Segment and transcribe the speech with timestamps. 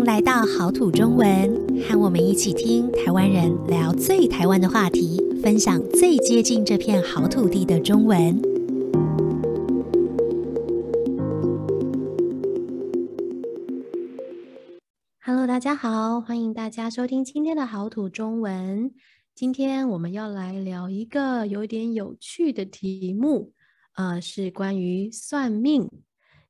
[0.00, 8.40] 迎来到好土中文，和我们一起听台湾人聊最台湾的话题，分享最接近这片好土地的中文。
[15.22, 18.90] Hello，大家好，欢迎大家收听今天的好土中文。
[19.34, 23.52] 今天我们要来聊一个有点有趣的题目，
[23.96, 25.90] 呃，是关于算命。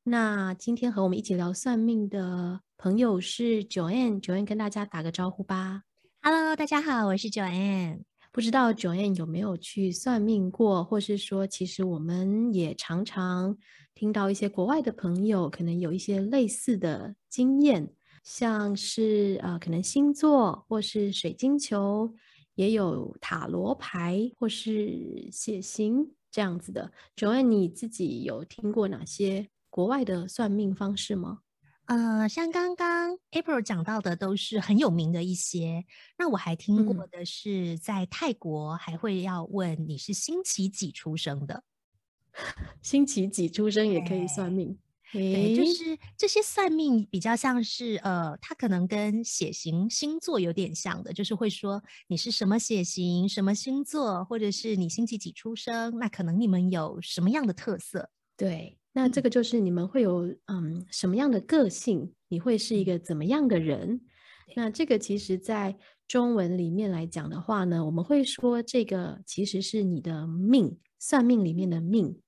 [0.05, 5.83] 那今天和我们一起聊算命的朋友是 Joanne，Joanne 跟大家打个招呼吧。
[6.23, 8.05] Hello，大家好，我是 Joanne。
[8.33, 13.59] 不知道 Joanne 有没有去算命过，或是说，其实我们也常常
[13.95, 17.93] 听到一些国外的朋友可能有一些类似的经验，
[18.25, 22.15] 像是呃，可能星座或是水晶球，
[22.55, 26.91] 也有塔罗牌或是血型这样子的。
[27.15, 29.51] Joanne，你自己有听过哪些？
[29.69, 31.41] 国外的算命方式吗？
[31.91, 35.85] 呃，像刚刚 April 讲到的，都是很有名的一些。
[36.17, 41.65] 那我还听过的是，在泰国还会要问你是星期几出生的，
[42.81, 44.79] 星期几出生也可以算命。
[45.13, 58.11] 对，就是这些算命比较像是呃，它可能跟血型星座有点像的，就是会说你是什么血型、什么星座，或者是你星期几出生，那可能你们有什么样的特色？
[58.37, 58.77] 对。
[58.93, 62.13] 那这个就是你们会有嗯什么样的个性？
[62.29, 64.01] 你会是一个怎么样的人？
[64.57, 65.77] 那这个其实，在
[66.09, 72.21] 中文里面来讲的话呢，我们会说这个其实是你的命，算命里面的命，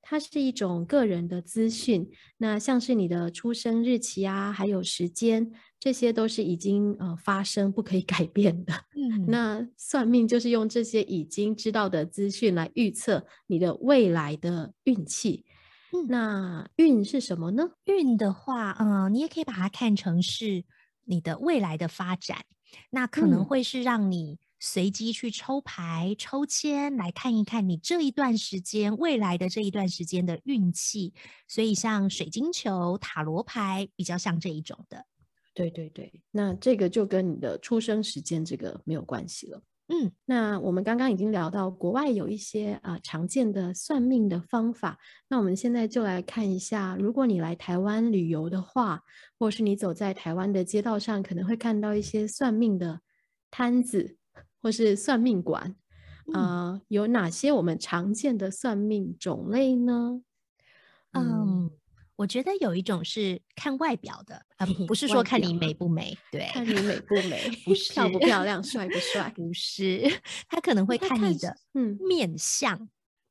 [0.00, 2.10] 它是一种个人的资讯。
[2.38, 8.72] 那像是你的出生日期啊，还有时间，这些都是已经呃发生不可以改变的。
[8.94, 15.45] 嗯，那算命就是用这些已经知道的资讯来预测你的未来的运气。
[16.08, 17.70] 那运是什么呢？
[17.84, 20.64] 运的话，嗯、呃，你也可以把它看成是
[21.04, 22.44] 你的未来的发展。
[22.90, 31.14] 那可能会是让你随机去抽牌、嗯、抽签来看一看你这一段时间未来的这一段时间的运气。
[31.46, 35.06] 所以像水晶球、塔罗牌比较像这一种的。
[35.54, 39.62] 对对对，那这个就跟你的出生时间这个没有关系了。
[39.88, 44.98] 嗯，那我们刚刚已经聊到国外有一些啊、呃、常见的算命的方法，
[45.28, 49.00] 那我们现在就来看一下，如果你来台湾旅游的话，
[49.38, 53.00] 或是你走在台湾的街道上，可能会看到一些算命的
[53.48, 54.16] 摊子
[54.60, 55.76] 或是算命馆，
[56.32, 60.20] 啊、有哪些我们常见的算命种类呢？
[61.12, 61.22] 嗯。
[61.22, 61.70] 嗯
[62.16, 72.74] 我觉得有一种是看外表的，啊、呃，不 是说看你美不美， 对，看你美不美，不是漂不漂亮，帅不帅，不是，他可能会看你的嗯面相，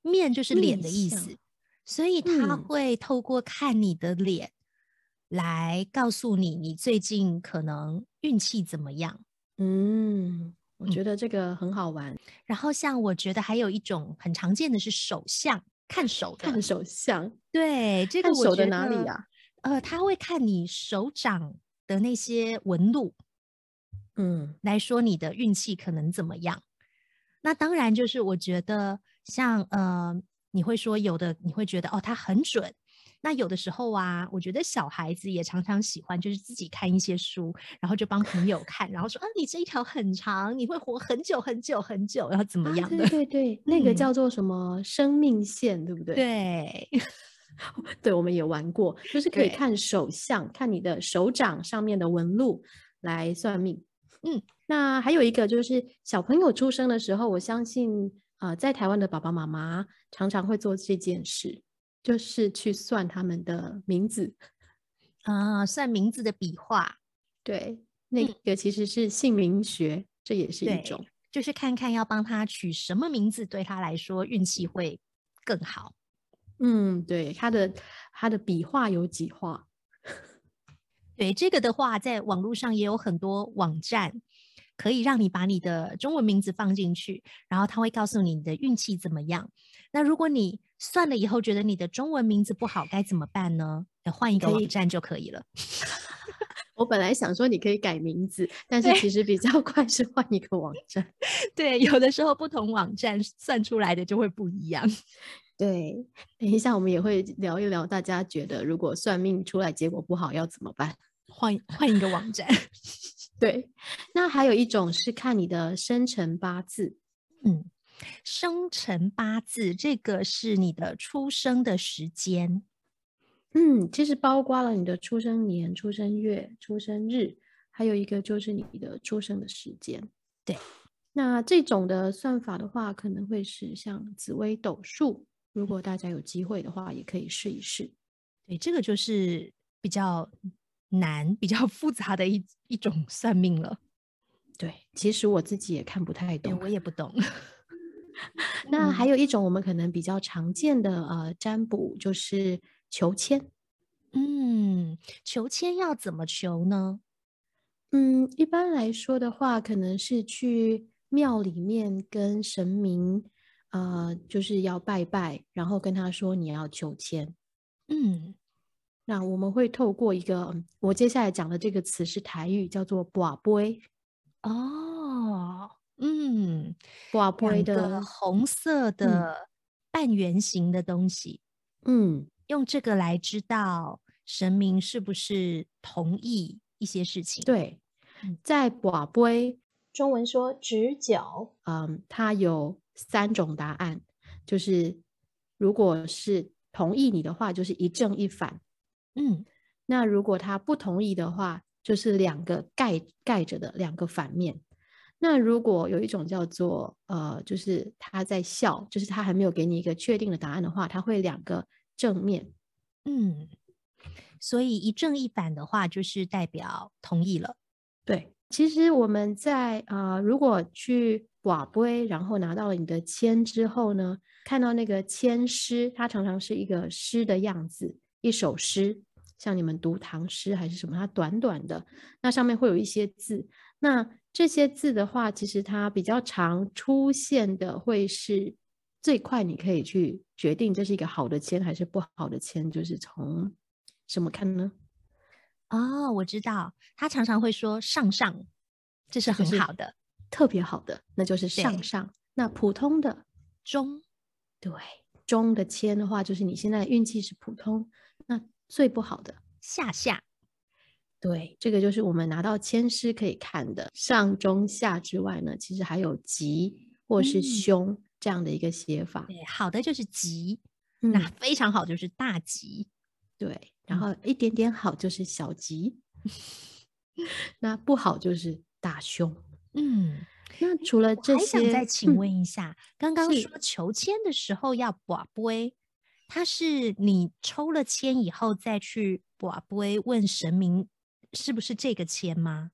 [0.04, 1.36] 嗯、面就是脸的意思，
[1.84, 4.52] 所以他会透过看你的脸
[5.30, 9.20] 来告诉你你最近可能运气怎么样。
[9.58, 12.16] 嗯，我觉得这个很好玩。
[12.46, 15.64] 然后像我觉得还有一种很常见的是手相。
[15.88, 19.28] 看手的，看手相，对，这个手的哪里啊？
[19.62, 21.56] 呃，他会看你手掌
[21.88, 23.16] 的那些纹路，
[24.16, 26.62] 嗯，来说你的运气可能怎么样。
[27.42, 32.74] 那当然就是我觉得像呃，你会说有的你会觉得哦，他很准。
[33.26, 43.04] 那有的时候啊，我觉得小孩子也常常喜欢，就是自己看一些书，然后就帮朋友看，然后说啊，你这一条很长，你会活很久很久很久，然后怎么样的？
[43.04, 46.14] 啊、对对对，那个叫做什么生命线，嗯、对不对？
[46.14, 46.90] 对，
[48.00, 52.62] 对，我们也玩过，就是可以看手相，看你的手掌上面的纹路
[53.02, 53.84] 来算命。
[54.22, 58.06] 嗯，那还有一个就是小朋友出生的时候，我相信
[58.38, 61.64] 啊、呃，在台湾的爸爸妈妈常常会做这件事。
[62.06, 64.36] 就是去算他们的名字
[65.24, 67.00] 啊，算名字的笔画，
[67.44, 75.00] 对，那个其实是姓名学，嗯、这也是一种，就是看看要帮他取什么名字，对他来说运气会
[75.44, 75.96] 更好。
[76.60, 77.74] 嗯，对，他的
[78.14, 79.66] 他的笔画有几画？
[81.18, 84.22] 对，这个的话，在网络上也有很多网站。
[84.78, 89.50] 可以让你把你的中文名字放进去，然后他会告诉你你的运气怎么样。
[89.92, 93.86] 那如果你算了以后觉得你的中文名字不好，该怎么办呢？
[94.04, 95.44] 要换一个网站就可以了。
[96.76, 101.14] 我本来想说你可以改名字，但是其实比较快是换一个网站。
[101.56, 104.86] 对，有的时候不同网站算出来的就会不一样。
[105.58, 105.96] 对，
[106.38, 110.94] 等一下我们也会聊一聊，大家觉得如果算命出来结果不好要怎么办？
[111.30, 112.46] 换换一个网站。
[113.46, 113.70] 对，
[114.16, 116.98] 那还有一种是看你的生辰八字，
[117.44, 117.70] 嗯，
[118.24, 122.64] 生辰八字这个是你的出生的时间，
[123.54, 127.38] 嗯，其实包括了你的出生年、出生月、出生日，
[127.70, 130.10] 还有一个就是你的出生的时间。
[130.44, 130.58] 对，
[131.14, 137.94] 那这种的算法的话，可能会是像紫微斗数，如果大家有机会的话，也可以试一试。
[138.48, 140.28] 对，这个就是比较
[140.90, 143.80] 难、比较复杂的一一种算命了。
[144.58, 147.14] 对，其实我自己也看不太懂，我也不懂。
[148.72, 153.52] 那还有一种我们可能比较常见的呃占卜，就是求签。
[154.14, 157.02] 嗯，求签要怎么求呢？
[157.92, 163.26] 嗯，一般来说的话，可能是去庙里面跟神明，
[163.72, 167.36] 呃，就是要拜拜，然后跟他说你要求签。
[167.90, 168.36] 嗯，
[169.06, 173.82] 那我们会透过一个，我接下来讲的这个词是台语，叫做寡杯。
[174.42, 176.76] 哦，嗯，
[177.12, 179.48] 寡杯的红色的
[179.92, 181.42] 半圆形的东西，
[181.86, 187.44] 嗯，用这个来知道神明是不是同意一些事情。
[187.44, 187.80] 对，
[188.44, 189.60] 在寡杯
[189.94, 194.02] 中文说直角，嗯，它有三种答案，
[194.46, 195.00] 就是
[195.58, 198.60] 如果是同意你的话，就是一正一反，
[199.16, 199.44] 嗯，
[199.88, 201.62] 那如果他不同意的话。
[201.86, 204.60] 就是两个盖盖着的两个反面。
[205.20, 212.52] 那如果有一种叫做呃，就是他在笑，就是他还没有给你一个确定的答案的话，他会两个正面。
[213.04, 213.48] 嗯，
[214.42, 217.56] 所以一正一反的话，就是代表同意了。
[218.04, 227.96] 对，其实我们在呃，如果去瓦杯，然后拿到了你的签之后呢，看到那个签诗，它常常是一个诗的样子，
[228.28, 229.02] 一首诗。
[229.38, 231.86] 像你们读唐诗还是什么，它短短的，
[232.22, 233.46] 那上面会有一些字。
[233.80, 238.56] 那这些字的话，其实它比较常出现的，会是
[239.04, 243.54] 最快你可以去决定这是一个好的签还是不好的签，就是从
[244.08, 244.72] 什么看呢？
[245.70, 248.46] 哦，我知道，他常常会说上上，
[249.12, 249.96] 这是很好的，
[250.32, 252.10] 特别好的，那就是上上。
[252.34, 253.26] 那普通的
[253.66, 254.02] 中，
[254.62, 254.72] 对，
[255.28, 257.92] 中的签的话，就是你现在运气是普通。
[258.68, 260.22] 那最不好的下下，
[261.20, 269.26] 对，这个就是我们拿到签诗可以看的上中下之外呢，其实还有吉或是凶这样的一个写法。
[269.30, 270.60] 嗯、对，好的就是吉，
[271.02, 272.88] 嗯、那非常好就是大吉，
[273.38, 275.96] 对，然后一点点好就是小吉，
[277.18, 277.26] 嗯、
[277.60, 279.36] 那不好就是大凶。
[279.74, 280.26] 嗯，
[280.60, 285.76] 那除了这些，还想再请问一下，嗯、刚刚说求签的时候要跋杯。
[286.28, 290.88] 它是你抽了签以后再去跋杯问神明
[291.34, 292.72] 是不是这个签吗？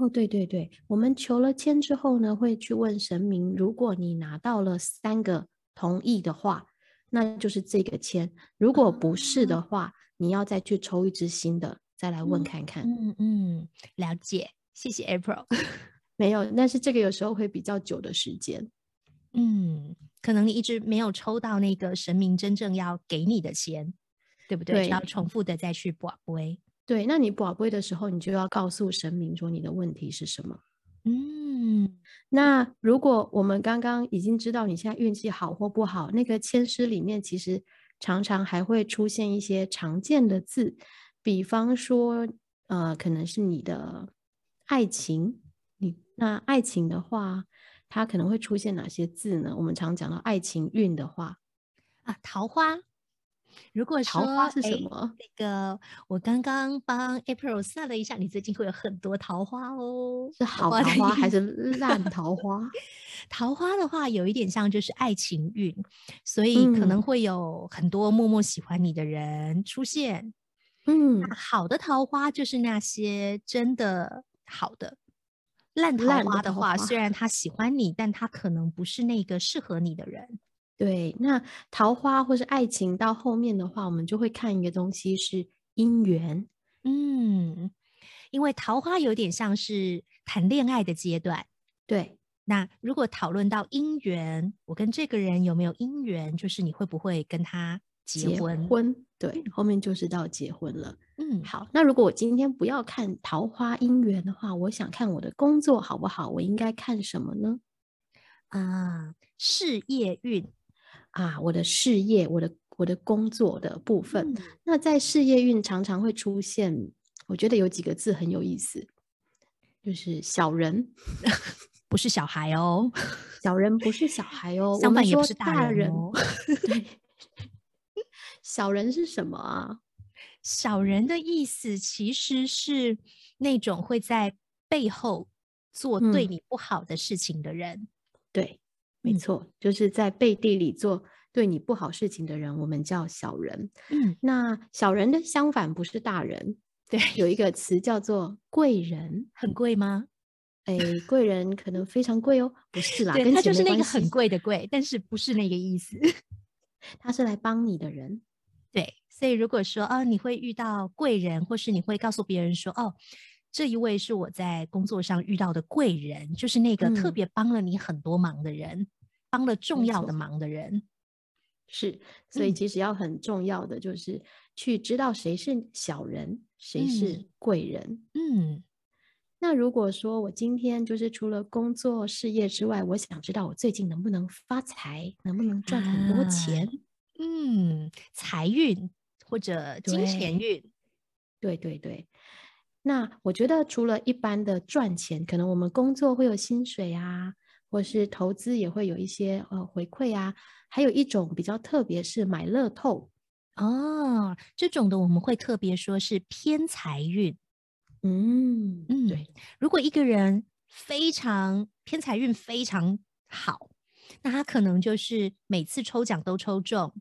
[0.00, 6.66] 哦，对对对，我们求了签之后呢，会去问神明，如果你拿到了三个同意的话，
[7.10, 8.28] 那就是这个签；
[8.58, 12.84] 如果不是的话，嗯、你要再去抽一支新的，再来问看看。
[12.84, 15.46] 嗯嗯，了解，谢谢 April。
[16.16, 18.70] 没有，但是这个有时候会比较久的时间。
[19.34, 19.96] 嗯。
[20.20, 23.92] 可能你一直没有抽到那个神明真正要给你的钱，
[24.48, 24.86] 对不对？
[24.86, 26.60] 对，要重复的再去跋杯。
[26.86, 30.60] 对，那你跋杯的时候，你就要告诉神明说你的问题是什么。
[31.02, 31.98] 嗯，
[32.28, 37.64] 那如果我们刚刚已经知道你现在运气好或不好，那个签诗里面其实
[37.98, 40.76] 常常还会出现一些常见的字，
[41.20, 42.28] 比方说，
[42.68, 44.12] 呃，可能是你的
[44.66, 45.42] 爱情，
[45.78, 47.46] 你那爱情的话。
[47.94, 49.54] 它可能会出现哪些字呢？
[49.54, 51.36] 我们常讲到爱情运的话，
[52.04, 52.78] 啊，桃花。
[53.74, 55.14] 如果说桃花是什么？
[55.18, 60.30] 那个我刚刚帮 April 算了一下，你最近会有很多桃花哦。
[60.34, 61.40] 是好桃花还是
[61.74, 62.66] 烂 桃花？
[63.28, 65.76] 桃花的话，有一点像就是爱情运，
[66.24, 70.32] 所以可能会有很多默默喜欢你的人出现。
[70.86, 74.96] 嗯，好的桃花就是那些真的好的。
[75.74, 80.38] 烂桃花的话，虽然他喜欢你，但他可能不是那个适合你的人。
[80.76, 86.46] 对，那桃花或是爱情到后面的话，我们就会看一个东西是姻缘。
[86.84, 87.70] 嗯，
[88.30, 91.46] 因为桃花有点像是谈恋爱的阶段。
[91.86, 98.94] 对，那如果讨论到姻缘，我跟这个人有没有姻缘，就是你会不会跟他结婚？
[99.18, 100.96] 对，后面就是到结婚了。
[101.16, 101.68] 嗯，好。
[101.72, 106.28] 那如果我今天不要看桃花姻缘的话，我想看我的工作好不好？
[106.28, 107.60] 我应该看什么呢？
[108.48, 110.46] 啊，事业运
[111.12, 114.34] 啊，我的事业，我的我的工作的部分。
[114.34, 116.90] 嗯，那在事业运常常会出现，
[117.28, 118.86] 我觉得有几个字很有意思，
[119.84, 120.92] 就是小人，
[121.88, 122.90] 不是小孩哦，
[123.42, 126.10] 小人不是小孩哦， 相反也不是大人哦。
[126.66, 126.84] 对，
[128.54, 129.78] 小人是什么啊？
[130.42, 132.98] 小人的意思其实是
[133.38, 134.36] 那种会在
[134.68, 135.26] 背后
[135.72, 137.78] 做对你不好的事情的人。
[137.78, 137.88] 嗯、
[138.30, 138.60] 对，
[139.00, 143.70] 没错，就是在背地里做对你不好事情的人，我们叫小人。
[143.88, 146.58] 嗯，那小人的相反不是大人。
[146.90, 150.08] 对，有一个词叫做贵人，很贵吗？
[150.68, 150.76] 哎，
[151.08, 152.52] 贵人可能非常贵哦。
[152.70, 155.96] 不是啦，对，他就是那个很贵的贵，但是不是那个意思。
[157.00, 158.20] 他是来帮你的人。
[158.72, 162.94] 对，所以如果说哦，你会遇到贵人，或是你会告诉别人说哦，
[163.52, 168.86] 这一位是我在工作上遇到的贵人，就是那个特别帮了你很多忙的人，嗯、
[169.30, 170.82] 帮了重要的忙的人。
[171.68, 172.00] 是，
[172.30, 174.20] 所以其实要很重要的就是
[174.54, 176.42] 去知道谁是小人。
[176.58, 178.04] 谁是贵人？
[178.14, 178.64] 嗯，嗯，
[179.40, 186.64] 那如果说我今天就是除了工作事业之外，我想知道我最近能不能发财，能不能赚很多钱？
[186.66, 186.70] 啊、
[187.22, 188.90] 嗯，财运
[189.24, 190.60] 或者金钱运。
[191.40, 192.08] 对，对对对。
[192.82, 197.34] 那我觉得除了一般的赚钱，可能我们工作会有薪水啊，
[197.70, 200.34] 或是投资也会有一些呃回馈啊，
[200.68, 203.08] 还有一种比较特别，是买乐透。
[203.54, 207.36] 哦，这种的我们会特别说是偏财运。
[208.02, 209.28] 嗯嗯，对。
[209.60, 212.98] 如果一个人非常偏财运非常
[213.28, 213.70] 好，
[214.22, 216.92] 那他可能就是每次抽奖都抽中，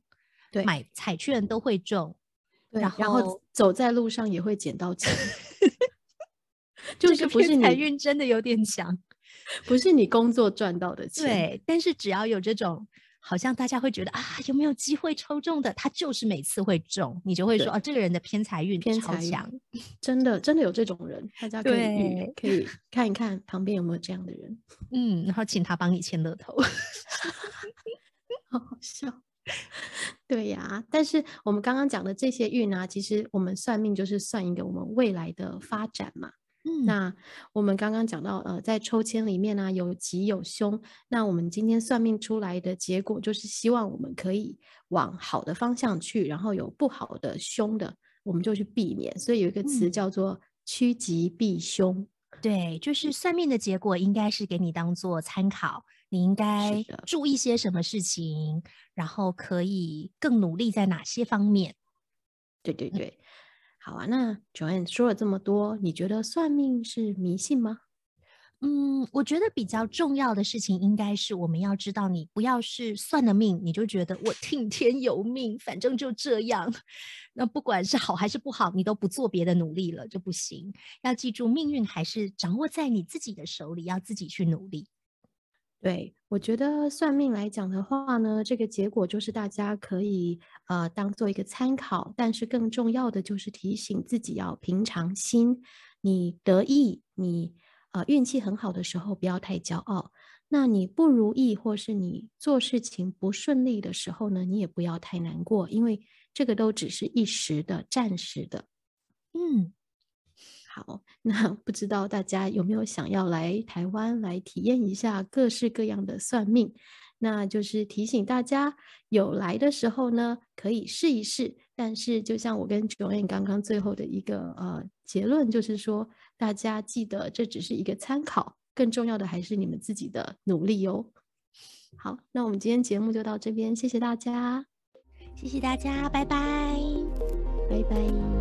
[0.51, 2.15] 对，买彩券都会中，
[2.69, 5.11] 然后，然后走在路上也会捡到钱。
[6.99, 8.99] 就是不是财运真的有点强，
[9.65, 11.25] 不是你工作赚到的钱。
[11.25, 12.87] 对，但是只要有这种。
[13.23, 15.71] 好像大家会觉得啊，有没有机会抽中的？
[15.73, 19.47] 他就是每次会中，你就会说啊，这个人的偏财运偏超强，
[20.01, 24.57] 真的真的有这种人，大家可以可以看一看旁边有没有这样的人，
[24.91, 26.57] 嗯，然后请他帮你签乐透，
[28.49, 29.07] 好好笑。
[30.31, 36.31] 对呀，但是我们刚刚讲的这些运啊，其实我们算命就是算一个我们未来的发展嘛。
[36.63, 37.13] 嗯，那
[37.51, 40.81] 我们刚刚讲到，呃，在抽签里面呢，啊，有吉有凶。
[41.09, 44.57] 那我们今天算命出来的结果，就是希望我们可以
[44.87, 49.13] 往好的方向去，然后有不好的凶的，我们就去避免。
[49.19, 51.97] 所以有一个词叫做趋吉避凶。
[51.97, 52.07] 嗯，
[52.41, 58.61] 对，就是算命的结果应该是给你当做参考，你应该注意些什么事情，
[58.93, 61.75] 然后可以更努力在哪些方面。
[62.61, 63.17] 对对对。
[63.17, 63.25] 嗯
[63.83, 67.79] 好啊，那 Joanne 说了这么多，你觉得算命是迷信吗？
[68.59, 76.71] 嗯，我觉得比较重要的事情应该是我们要知道，你不要是算了命，你就觉得我听天由命，反正就这样。
[77.33, 80.71] 那不管是好还是不好，你都不做别的努力了就不行。
[81.01, 84.89] 要记住，命运还是掌握在你自己的手里，要自己去努力。
[85.81, 95.63] 对，我觉得算命来讲的话呢，这个结果就是大家可以呃当做一个参考，但是更重要的就是提醒自己要平常心。
[96.01, 97.55] 你得意，你
[97.93, 100.11] 呃运气很好的时候，不要太骄傲；
[100.49, 105.99] 那你不如意或是你做事情不顺利的时候呢，你也不要太难过，因为
[106.31, 108.65] 这个都只是一时的、暂时的。
[109.33, 109.73] 嗯。
[110.73, 116.73] 好，那不知道大家有没有想要来台湾来体验一下各式各样的算命？
[117.19, 118.75] 那就是提醒大家，
[119.09, 121.55] 有来的时候呢，可以试一试。
[121.75, 131.05] 但是，就像我跟 Joanne 刚刚最后的一个呃结论，就是说，大家记得这只是一个参考，更重要的还是你们自己的努力哦。
[131.97, 134.65] 好，那我们今天节目就到这边，谢谢大家，
[135.35, 136.79] 谢谢大家，拜拜，
[137.69, 138.40] 拜拜。